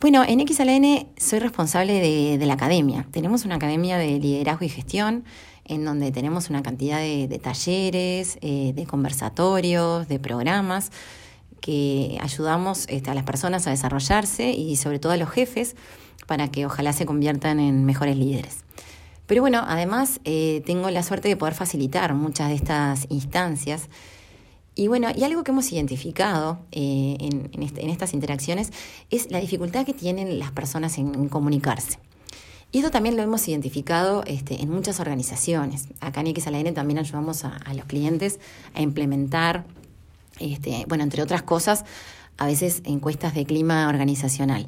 Bueno, 0.00 0.22
en 0.26 0.46
XLN 0.46 1.08
soy 1.16 1.38
responsable 1.38 2.00
de, 2.38 2.46
la 2.46 2.54
academia. 2.54 3.06
Tenemos 3.10 3.44
una 3.44 3.54
academia 3.54 3.96
de 3.96 4.18
liderazgo 4.18 4.64
y 4.64 4.68
gestión 4.68 5.24
en 5.64 5.84
donde 5.84 6.12
tenemos 6.12 6.50
una 6.50 6.62
cantidad 6.62 6.98
de, 6.98 7.40
talleres, 7.42 8.38
eh, 8.42 8.72
de 8.74 8.84
conversatorios, 8.84 10.06
de 10.08 10.18
programas 10.18 10.90
que 11.60 12.18
ayudamos 12.20 12.84
este, 12.90 13.10
a 13.10 13.14
las 13.14 13.24
personas 13.24 13.66
a 13.66 13.70
desarrollarse 13.70 14.50
y 14.50 14.76
sobre 14.76 14.98
todo 14.98 15.12
a 15.12 15.16
los 15.16 15.30
jefes 15.30 15.76
para 16.26 16.48
que 16.48 16.66
ojalá 16.66 16.92
se 16.92 17.06
conviertan 17.06 17.58
en 17.58 17.86
mejores 17.86 18.18
líderes. 18.18 18.64
Pero 19.26 19.40
bueno, 19.40 19.64
además 19.66 20.20
eh, 20.24 20.62
tengo 20.66 20.90
la 20.90 21.02
suerte 21.02 21.28
de 21.28 21.36
poder 21.36 21.54
facilitar 21.54 22.12
muchas 22.14 22.50
de 22.50 22.56
estas 22.56 23.06
instancias. 23.08 23.88
Y 24.76 24.88
bueno, 24.88 25.08
y 25.14 25.22
algo 25.22 25.44
que 25.44 25.52
hemos 25.52 25.70
identificado 25.72 26.58
eh, 26.72 27.16
este, 27.60 27.82
en, 27.84 27.90
estas 27.90 28.12
interacciones 28.12 28.72
es 29.10 29.30
la 29.30 29.38
dificultad 29.40 29.86
que 29.86 29.94
tienen 29.94 30.38
las 30.38 30.50
personas 30.50 30.98
en, 30.98 31.28
comunicarse. 31.28 31.98
Y 32.72 32.78
esto 32.78 32.90
también 32.90 33.16
lo 33.16 33.22
hemos 33.22 33.46
identificado 33.46 34.24
este, 34.26 34.60
en 34.60 34.70
muchas 34.70 34.98
organizaciones. 34.98 35.86
Acá 36.00 36.22
en 36.22 36.34
XLN 36.34 36.74
también 36.74 36.98
ayudamos 36.98 37.44
a, 37.44 37.60
los 37.72 37.84
clientes 37.84 38.40
a 38.74 38.82
implementar, 38.82 39.64
este, 40.40 40.84
bueno, 40.88 41.04
entre 41.04 41.22
otras 41.22 41.44
cosas, 41.44 41.84
a 42.36 42.46
veces 42.46 42.82
encuestas 42.84 43.32
de 43.32 43.44
clima 43.44 43.88
organizacional. 43.88 44.66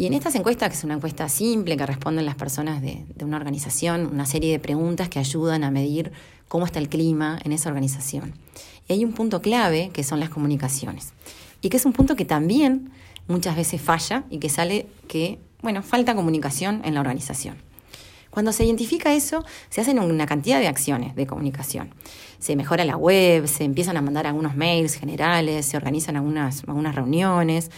Y 0.00 0.06
en 0.06 0.14
estas 0.14 0.34
encuestas, 0.34 0.70
que 0.70 0.76
es 0.76 0.84
una 0.84 0.94
encuesta 0.94 1.28
simple 1.28 1.76
que 1.76 1.84
responden 1.84 2.24
las 2.24 2.34
personas 2.34 2.80
de, 2.80 3.04
una 3.20 3.36
organización, 3.36 4.08
una 4.10 4.24
serie 4.24 4.50
de 4.50 4.58
preguntas 4.58 5.10
que 5.10 5.18
ayudan 5.18 5.62
a 5.62 5.70
medir 5.70 6.10
cómo 6.48 6.64
está 6.64 6.78
el 6.78 6.88
clima 6.88 7.38
en 7.44 7.52
esa 7.52 7.68
organización. 7.68 8.32
Y 8.88 8.94
hay 8.94 9.04
un 9.04 9.12
punto 9.12 9.42
clave 9.42 9.90
que 9.92 10.02
son 10.02 10.18
las 10.18 10.30
comunicaciones. 10.30 11.12
Y 11.60 11.68
que 11.68 11.76
es 11.76 11.84
un 11.84 11.92
punto 11.92 12.16
que 12.16 12.24
también 12.24 12.92
muchas 13.28 13.56
veces 13.56 13.82
falla 13.82 14.24
y 14.30 14.38
que 14.38 14.48
sale 14.48 14.86
que, 15.06 15.38
bueno, 15.60 15.82
falta 15.82 16.14
comunicación 16.14 16.80
en 16.86 16.94
la 16.94 17.00
organización. 17.00 17.56
Cuando 18.30 18.52
se 18.52 18.64
identifica 18.64 19.12
eso, 19.12 19.44
se 19.68 19.82
hacen 19.82 19.98
una 19.98 20.24
cantidad 20.24 20.60
de 20.60 20.68
acciones 20.68 21.14
de 21.14 21.26
comunicación. 21.26 21.90
Se 22.38 22.56
mejora 22.56 22.86
la 22.86 22.96
web, 22.96 23.46
se 23.46 23.64
empiezan 23.64 23.98
a 23.98 24.00
mandar 24.00 24.26
algunos 24.26 24.56
mails 24.56 24.94
generales, 24.94 25.66
se 25.66 25.76
organizan 25.76 26.16
algunas, 26.16 26.62
algunas 26.66 26.94
reuniones, 26.94 27.70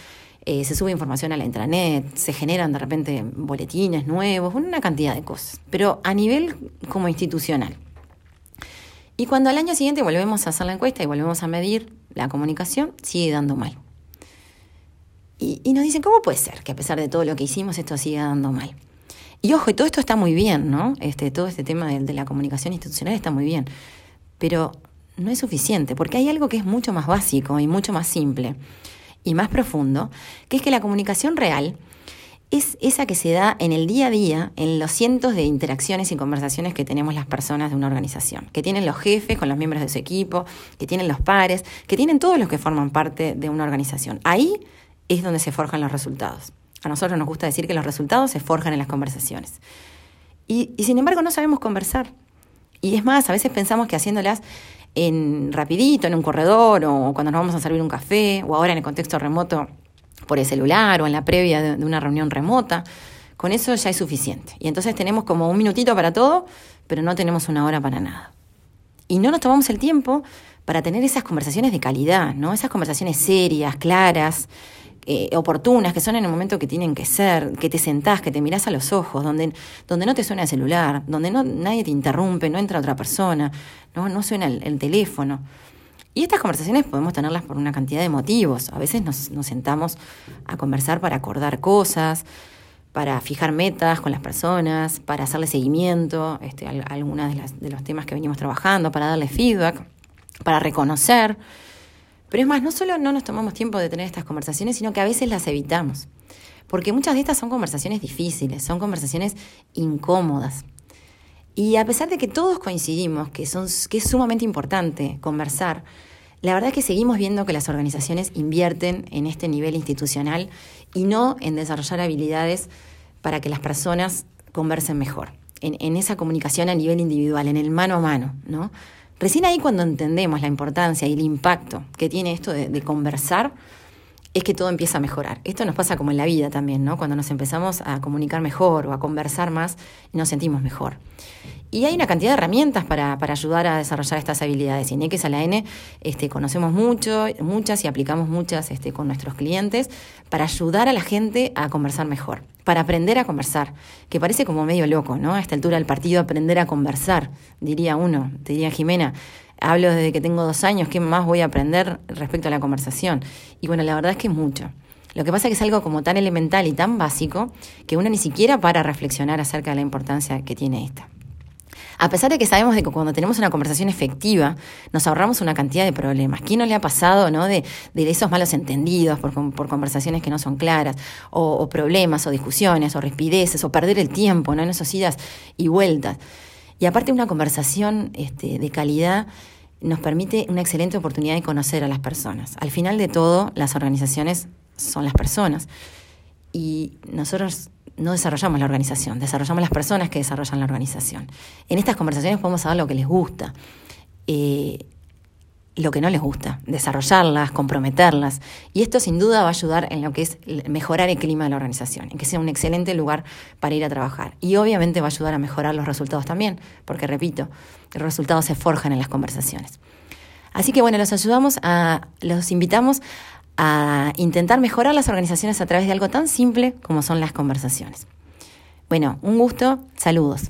eh, 0.45 0.65
se 0.65 0.75
sube 0.75 0.91
información 0.91 1.31
a 1.31 1.37
la 1.37 1.45
intranet, 1.45 2.17
se 2.17 2.33
generan 2.33 2.73
de 2.73 2.79
repente 2.79 3.23
boletines 3.23 4.07
nuevos, 4.07 4.53
una 4.53 4.81
cantidad 4.81 5.15
de 5.15 5.23
cosas, 5.23 5.61
pero 5.69 6.01
a 6.03 6.13
nivel 6.13 6.71
como 6.89 7.07
institucional. 7.07 7.77
Y 9.15 9.25
cuando 9.25 9.49
al 9.49 9.57
año 9.57 9.73
siguiente 9.73 10.01
volvemos 10.01 10.45
a 10.45 10.49
hacer 10.49 10.65
la 10.65 10.73
encuesta 10.73 11.01
y 11.01 11.05
volvemos 11.05 11.43
a 11.43 11.47
medir 11.47 11.93
la 12.13 12.27
comunicación, 12.27 12.91
sigue 13.01 13.31
dando 13.31 13.55
mal. 13.55 13.77
Y, 15.39 15.73
nos 15.73 15.83
dicen, 15.83 16.01
¿cómo 16.01 16.21
puede 16.21 16.37
ser 16.37 16.63
que 16.63 16.71
a 16.71 16.75
pesar 16.75 16.97
de 16.97 17.09
todo 17.09 17.25
lo 17.25 17.35
que 17.35 17.43
hicimos 17.43 17.77
esto 17.77 17.97
siga 17.97 18.23
dando 18.23 18.51
mal? 18.53 18.75
Y 19.41 19.53
ojo, 19.53 19.69
y 19.69 19.73
todo 19.73 19.85
esto 19.85 19.99
está 19.99 20.15
muy 20.15 20.33
bien, 20.33 20.71
¿no? 20.71 20.93
Este, 21.01 21.31
todo 21.31 21.47
este 21.47 21.65
tema 21.65 21.87
de 21.87 22.13
la 22.13 22.23
comunicación 22.23 22.73
institucional 22.73 23.13
está 23.13 23.29
muy 23.29 23.43
bien, 23.43 23.65
pero 24.37 24.71
no 25.17 25.31
es 25.31 25.39
suficiente, 25.39 25.95
porque 25.95 26.17
hay 26.17 26.29
algo 26.29 26.47
que 26.47 26.55
es 26.57 26.63
mucho 26.63 26.93
más 26.93 27.07
básico 27.07 27.59
y 27.59 27.67
mucho 27.67 27.91
más 27.91 28.07
simple 28.07 28.55
y 29.23 29.33
más 29.35 29.49
profundo, 29.49 30.09
que 30.49 30.57
es 30.57 30.63
que 30.63 30.71
la 30.71 30.81
comunicación 30.81 31.37
real 31.37 31.77
es 32.51 32.77
esa 32.81 33.07
que 33.07 33.15
se 33.15 33.31
da 33.31 33.55
en 33.57 33.73
el 33.73 33.87
día 33.87 34.07
a 34.07 34.09
día, 34.11 34.51
en 34.57 34.77
los 34.77 34.91
cientos 34.91 35.33
de 35.33 35.41
interacciones 35.41 36.11
y 36.11 36.15
conversaciones 36.15 36.75
que 36.75 36.85
tenemos 36.85 37.15
las 37.15 37.25
personas 37.25 37.71
de 37.71 37.75
una 37.75 37.87
organización, 37.87 38.47
que 38.53 38.61
tienen 38.61 38.85
los 38.85 38.95
jefes 38.95 39.39
con 39.39 39.49
los 39.49 39.57
miembros 39.57 39.81
de 39.81 39.89
su 39.89 39.97
equipo, 39.97 40.45
que 40.77 40.85
tienen 40.85 41.07
los 41.07 41.19
pares, 41.19 41.65
que 41.87 41.97
tienen 41.97 42.19
todos 42.19 42.37
los 42.37 42.47
que 42.47 42.59
forman 42.59 42.91
parte 42.91 43.33
de 43.35 43.49
una 43.49 43.63
organización. 43.63 44.19
Ahí 44.23 44.59
es 45.09 45.23
donde 45.23 45.39
se 45.39 45.51
forjan 45.51 45.81
los 45.81 45.91
resultados. 45.91 46.53
A 46.83 46.89
nosotros 46.89 47.17
nos 47.17 47.27
gusta 47.27 47.47
decir 47.47 47.65
que 47.65 47.73
los 47.73 47.85
resultados 47.85 48.29
se 48.29 48.39
forjan 48.39 48.71
en 48.73 48.77
las 48.79 48.87
conversaciones. 48.87 49.59
Y, 50.47 50.75
y 50.77 50.83
sin 50.83 50.99
embargo 50.99 51.23
no 51.23 51.31
sabemos 51.31 51.59
conversar. 51.59 52.13
Y 52.81 52.95
es 52.95 53.03
más, 53.03 53.29
a 53.29 53.33
veces 53.33 53.51
pensamos 53.51 53.87
que 53.87 53.95
haciéndolas 53.95 54.43
en 54.95 55.51
rapidito, 55.51 56.07
en 56.07 56.15
un 56.15 56.21
corredor, 56.21 56.85
o 56.85 57.13
cuando 57.13 57.31
nos 57.31 57.41
vamos 57.41 57.55
a 57.55 57.59
servir 57.59 57.81
un 57.81 57.89
café, 57.89 58.43
o 58.47 58.55
ahora 58.55 58.71
en 58.71 58.77
el 58.77 58.83
contexto 58.83 59.17
remoto 59.19 59.67
por 60.27 60.39
el 60.39 60.45
celular, 60.45 61.01
o 61.01 61.07
en 61.07 61.13
la 61.13 61.25
previa 61.25 61.61
de, 61.61 61.85
una 61.85 61.99
reunión 61.99 62.29
remota, 62.29 62.83
con 63.37 63.51
eso 63.51 63.73
ya 63.75 63.89
es 63.89 63.97
suficiente. 63.97 64.53
Y 64.59 64.67
entonces 64.67 64.95
tenemos 64.95 65.23
como 65.23 65.49
un 65.49 65.57
minutito 65.57 65.95
para 65.95 66.13
todo, 66.13 66.45
pero 66.87 67.01
no 67.01 67.15
tenemos 67.15 67.49
una 67.49 67.65
hora 67.65 67.81
para 67.81 67.99
nada. 67.99 68.31
Y 69.07 69.19
no 69.19 69.31
nos 69.31 69.39
tomamos 69.39 69.69
el 69.69 69.79
tiempo 69.79 70.23
para 70.65 70.81
tener 70.81 71.03
esas 71.03 71.23
conversaciones 71.23 71.71
de 71.71 71.79
calidad, 71.79 72.33
¿no? 72.35 72.53
Esas 72.53 72.69
conversaciones 72.69 73.17
serias, 73.17 73.75
claras, 73.75 74.47
eh, 75.05 75.29
oportunas, 75.35 75.91
que 75.91 75.99
son 75.99 76.15
en 76.15 76.23
el 76.23 76.31
momento 76.31 76.57
que 76.57 76.65
tienen 76.65 76.95
que 76.95 77.03
ser, 77.03 77.51
que 77.59 77.69
te 77.69 77.77
sentás, 77.77 78.21
que 78.21 78.31
te 78.31 78.39
mirás 78.39 78.67
a 78.67 78.71
los 78.71 78.93
ojos, 78.93 79.21
donde, 79.21 79.51
donde 79.85 80.05
no 80.05 80.15
te 80.15 80.23
suena 80.23 80.43
el 80.43 80.47
celular, 80.47 81.03
donde 81.07 81.29
no, 81.29 81.43
nadie 81.43 81.83
te 81.83 81.91
interrumpe, 81.91 82.49
no 82.49 82.57
entra 82.57 82.79
otra 82.79 82.95
persona, 82.95 83.51
no, 83.95 84.07
no 84.07 84.23
suena 84.23 84.47
el, 84.47 84.79
teléfono. 84.79 85.41
Y 86.13 86.23
estas 86.23 86.39
conversaciones 86.39 86.85
podemos 86.85 87.11
tenerlas 87.11 87.43
por 87.43 87.57
una 87.57 87.73
cantidad 87.73 88.01
de 88.01 88.07
motivos. 88.07 88.69
A 88.71 88.79
veces 88.79 89.01
nos, 89.01 89.29
nos 89.31 89.45
sentamos 89.45 89.97
a 90.45 90.55
conversar 90.55 91.01
para 91.01 91.17
acordar 91.17 91.59
cosas, 91.59 92.23
para 92.93 93.19
fijar 93.19 93.51
metas 93.51 93.99
con 93.99 94.13
las 94.13 94.21
personas, 94.21 95.01
para 95.01 95.25
hacerle 95.25 95.47
seguimiento 95.47 96.39
este, 96.41 96.65
a, 96.65 96.71
algunos 96.93 97.35
de, 97.35 97.43
de 97.59 97.69
los 97.69 97.83
temas 97.83 98.05
que 98.05 98.15
venimos 98.15 98.37
trabajando, 98.37 98.89
para 98.89 99.07
darle 99.07 99.27
feedback, 99.27 99.85
para 100.45 100.59
reconocer. 100.59 101.35
Pero 102.33 102.41
es 102.41 102.47
más, 102.47 102.63
no 102.63 102.71
solo 102.71 102.97
no 102.97 103.11
nos 103.11 103.23
tomamos 103.23 103.53
tiempo 103.53 103.77
de 103.77 103.89
tener 103.89 104.07
estas 104.07 104.23
conversaciones, 104.23 104.77
sino 104.77 104.91
que 104.91 104.99
a 104.99 105.03
veces 105.03 105.29
las 105.29 105.45
evitamos. 105.45 106.07
Porque 106.65 106.91
muchas 106.91 107.13
de 107.13 107.19
estas 107.19 107.37
son 107.37 107.51
conversaciones 107.51 108.01
difíciles, 108.01 108.63
son 108.63 108.79
conversaciones 108.79 109.35
incómodas. 109.75 110.65
Y 111.53 111.75
a 111.75 111.85
pesar 111.85 112.09
de 112.09 112.17
que 112.17 112.27
todos 112.27 112.57
coincidimos 112.57 113.29
que, 113.29 113.45
son, 113.45 113.67
que 113.87 113.99
es 113.99 114.09
sumamente 114.09 114.45
importante 114.45 115.19
conversar, 115.21 115.83
la 116.41 116.55
verdad 116.55 116.69
es 116.69 116.73
que 116.73 116.81
seguimos 116.81 117.19
viendo 117.19 117.45
que 117.45 117.53
las 117.53 117.69
organizaciones 117.69 118.31
invierten 118.33 119.05
en 119.11 119.27
este 119.27 119.47
nivel 119.47 119.75
institucional 119.75 120.49
y 120.95 121.03
no 121.03 121.35
en 121.39 121.53
desarrollar 121.53 121.99
habilidades 121.99 122.67
para 123.21 123.41
que 123.41 123.49
las 123.49 123.59
personas 123.59 124.25
conversen 124.51 124.97
mejor, 124.97 125.33
en, 125.61 125.77
en 125.79 125.97
esa 125.97 126.17
comunicación 126.17 126.69
a 126.69 126.73
nivel 126.73 126.99
individual, 126.99 127.47
en 127.47 127.57
el 127.57 127.69
mano 127.69 127.93
a 127.93 127.99
mano, 127.99 128.33
¿no? 128.47 128.71
Recién 129.19 129.45
ahí 129.45 129.59
cuando 129.59 129.83
entendemos 129.83 130.41
la 130.41 130.47
importancia 130.47 131.07
y 131.07 131.13
el 131.13 131.21
impacto 131.21 131.83
que 131.97 132.09
tiene 132.09 132.33
esto 132.33 132.51
de, 132.51 132.81
conversar, 132.81 133.51
es 134.33 134.43
que 134.43 134.53
todo 134.53 134.69
empieza 134.69 134.97
a 134.97 135.01
mejorar. 135.01 135.39
Esto 135.43 135.65
nos 135.65 135.75
pasa 135.75 135.95
como 135.95 136.11
en 136.11 136.17
la 136.17 136.25
vida 136.25 136.49
también, 136.49 136.83
¿no? 136.83 136.97
Cuando 136.97 137.15
nos 137.15 137.29
empezamos 137.29 137.81
a 137.85 138.01
comunicar 138.01 138.41
mejor 138.41 138.87
o 138.87 138.93
a 138.93 138.99
conversar 138.99 139.51
más, 139.51 139.77
nos 140.11 140.29
sentimos 140.29 140.61
mejor. 140.61 140.97
Y 141.69 141.85
hay 141.85 141.95
una 141.95 142.05
cantidad 142.05 142.31
de 142.31 142.37
herramientas 142.37 142.85
para, 142.85 143.17
para 143.17 143.33
ayudar 143.33 143.65
a 143.65 143.77
desarrollar 143.77 144.19
estas 144.19 144.43
habilidades. 144.43 144.91
Y 144.91 144.93
en 144.93 145.01
a 145.01 145.29
la 145.29 145.43
N 145.43 145.65
este, 146.01 146.29
conocemos 146.29 146.71
mucho, 146.71 147.25
muchas 147.39 147.83
y 147.83 147.87
aplicamos 147.87 148.29
muchas 148.29 148.69
este, 148.69 148.93
con 148.93 149.07
nuestros 149.07 149.33
clientes 149.33 149.89
para 150.29 150.43
ayudar 150.43 150.87
a 150.87 150.93
la 150.93 151.01
gente 151.01 151.51
a 151.55 151.69
conversar 151.69 152.05
mejor, 152.05 152.43
para 152.63 152.81
aprender 152.81 153.17
a 153.17 153.25
conversar, 153.25 153.73
que 154.09 154.19
parece 154.19 154.45
como 154.45 154.65
medio 154.65 154.85
loco, 154.85 155.17
¿no? 155.17 155.33
A 155.33 155.39
esta 155.39 155.55
altura 155.55 155.77
del 155.77 155.87
partido, 155.87 156.21
aprender 156.21 156.59
a 156.59 156.67
conversar, 156.67 157.31
diría 157.59 157.95
uno, 157.95 158.31
diría 158.43 158.69
Jimena. 158.69 159.13
Hablo 159.59 159.89
desde 159.89 160.11
que 160.11 160.21
tengo 160.21 160.43
dos 160.43 160.63
años, 160.63 160.87
¿qué 160.89 160.99
más 160.99 161.25
voy 161.25 161.41
a 161.41 161.45
aprender 161.45 161.99
respecto 162.07 162.47
a 162.47 162.51
la 162.51 162.59
conversación? 162.59 163.23
Y 163.61 163.67
bueno, 163.67 163.83
la 163.83 163.95
verdad 163.95 164.11
es 164.11 164.17
que 164.17 164.27
es 164.27 164.33
mucho. 164.33 164.69
Lo 165.13 165.23
que 165.23 165.31
pasa 165.31 165.47
es 165.47 165.51
que 165.51 165.55
es 165.55 165.61
algo 165.61 165.83
como 165.83 166.03
tan 166.03 166.17
elemental 166.17 166.67
y 166.67 166.73
tan 166.73 166.97
básico 166.97 167.51
que 167.85 167.97
uno 167.97 168.09
ni 168.09 168.17
siquiera 168.17 168.59
para 168.59 168.83
reflexionar 168.83 169.39
acerca 169.39 169.71
de 169.71 169.75
la 169.75 169.81
importancia 169.81 170.43
que 170.43 170.55
tiene 170.55 170.83
esta. 170.83 171.07
A 171.99 172.09
pesar 172.09 172.31
de 172.31 172.37
que 172.37 172.45
sabemos 172.45 172.75
de 172.75 172.83
que 172.83 172.89
cuando 172.89 173.13
tenemos 173.13 173.37
una 173.37 173.49
conversación 173.49 173.89
efectiva, 173.89 174.55
nos 174.91 175.07
ahorramos 175.07 175.41
una 175.41 175.53
cantidad 175.53 175.85
de 175.85 175.93
problemas. 175.93 176.41
¿Quién 176.41 176.59
no 176.59 176.65
le 176.65 176.73
ha 176.73 176.81
pasado 176.81 177.29
¿no? 177.31 177.45
de, 177.45 177.63
de 177.93 178.09
esos 178.09 178.29
malos 178.31 178.53
entendidos 178.53 179.19
por, 179.19 179.33
por, 179.53 179.67
conversaciones 179.67 180.21
que 180.21 180.29
no 180.29 180.39
son 180.39 180.57
claras, 180.57 180.95
o, 181.29 181.69
problemas, 181.69 182.25
o 182.27 182.31
discusiones, 182.31 182.95
o 182.95 183.01
rispideces, 183.01 183.63
o 183.63 183.71
perder 183.71 183.99
el 183.99 184.09
tiempo 184.09 184.55
¿no? 184.55 184.63
en 184.63 184.69
esos 184.69 184.93
idas 184.93 185.17
y 185.55 185.67
vueltas? 185.67 186.17
Y 186.79 186.85
aparte 186.85 187.11
una 187.11 187.27
conversación 187.27 188.11
este, 188.13 188.59
de 188.59 188.69
calidad 188.69 189.27
nos 189.81 189.99
permite 189.99 190.45
una 190.49 190.61
excelente 190.61 190.97
oportunidad 190.97 191.35
de 191.35 191.43
conocer 191.43 191.83
a 191.83 191.87
las 191.87 191.99
personas. 191.99 192.55
Al 192.59 192.71
final 192.71 192.97
de 192.97 193.07
todo, 193.07 193.51
las 193.55 193.75
organizaciones 193.75 194.47
son 194.77 195.03
las 195.03 195.13
personas. 195.13 195.67
Y 196.53 196.97
nosotros 197.11 197.69
no 197.97 198.11
desarrollamos 198.11 198.59
la 198.59 198.65
organización, 198.65 199.19
desarrollamos 199.19 199.61
las 199.61 199.69
personas 199.69 200.09
que 200.09 200.19
desarrollan 200.19 200.59
la 200.59 200.65
organización. 200.65 201.27
En 201.69 201.77
estas 201.77 201.95
conversaciones 201.95 202.39
podemos 202.39 202.61
saber 202.61 202.77
lo 202.77 202.87
que 202.87 202.95
les 202.95 203.07
gusta, 203.07 203.53
eh, 204.27 204.85
lo 205.83 205.91
que 205.91 206.01
no 206.01 206.09
les 206.09 206.21
gusta, 206.21 206.59
desarrollarlas, 206.65 207.51
comprometerlas. 207.51 208.41
Y 208.73 208.81
esto 208.81 208.99
sin 208.99 209.19
duda 209.19 209.41
va 209.41 209.47
a 209.47 209.51
ayudar 209.51 209.87
en 209.91 210.01
lo 210.01 210.11
que 210.11 210.23
es 210.23 210.37
mejorar 210.67 211.09
el 211.09 211.19
clima 211.19 211.43
de 211.43 211.51
la 211.51 211.57
organización, 211.57 212.09
en 212.11 212.17
que 212.17 212.25
sea 212.25 212.39
un 212.39 212.49
excelente 212.49 212.93
lugar 212.93 213.23
para 213.59 213.75
ir 213.75 213.83
a 213.83 213.89
trabajar. 213.89 214.35
Y 214.39 214.55
obviamente 214.55 215.01
va 215.01 215.07
a 215.07 215.09
ayudar 215.09 215.33
a 215.33 215.37
mejorar 215.37 215.75
los 215.75 215.85
resultados 215.85 216.25
también, 216.25 216.59
porque 216.85 217.05
repito, 217.05 217.49
los 217.93 218.01
resultados 218.01 218.45
se 218.45 218.55
forjan 218.55 218.93
en 218.93 218.97
las 218.97 219.09
conversaciones. 219.09 219.79
Así 220.53 220.71
que 220.71 220.81
bueno, 220.81 220.97
los 220.97 221.11
ayudamos 221.11 221.59
a, 221.61 222.07
los 222.21 222.51
invitamos 222.51 223.01
a 223.57 224.13
intentar 224.17 224.59
mejorar 224.59 224.95
las 224.95 225.09
organizaciones 225.09 225.61
a 225.61 225.65
través 225.65 225.85
de 225.85 225.91
algo 225.91 226.09
tan 226.09 226.27
simple 226.27 226.75
como 226.81 227.01
son 227.01 227.19
las 227.19 227.33
conversaciones. 227.33 228.07
Bueno, 228.89 229.19
un 229.21 229.37
gusto, 229.37 229.79
saludos. 229.97 230.49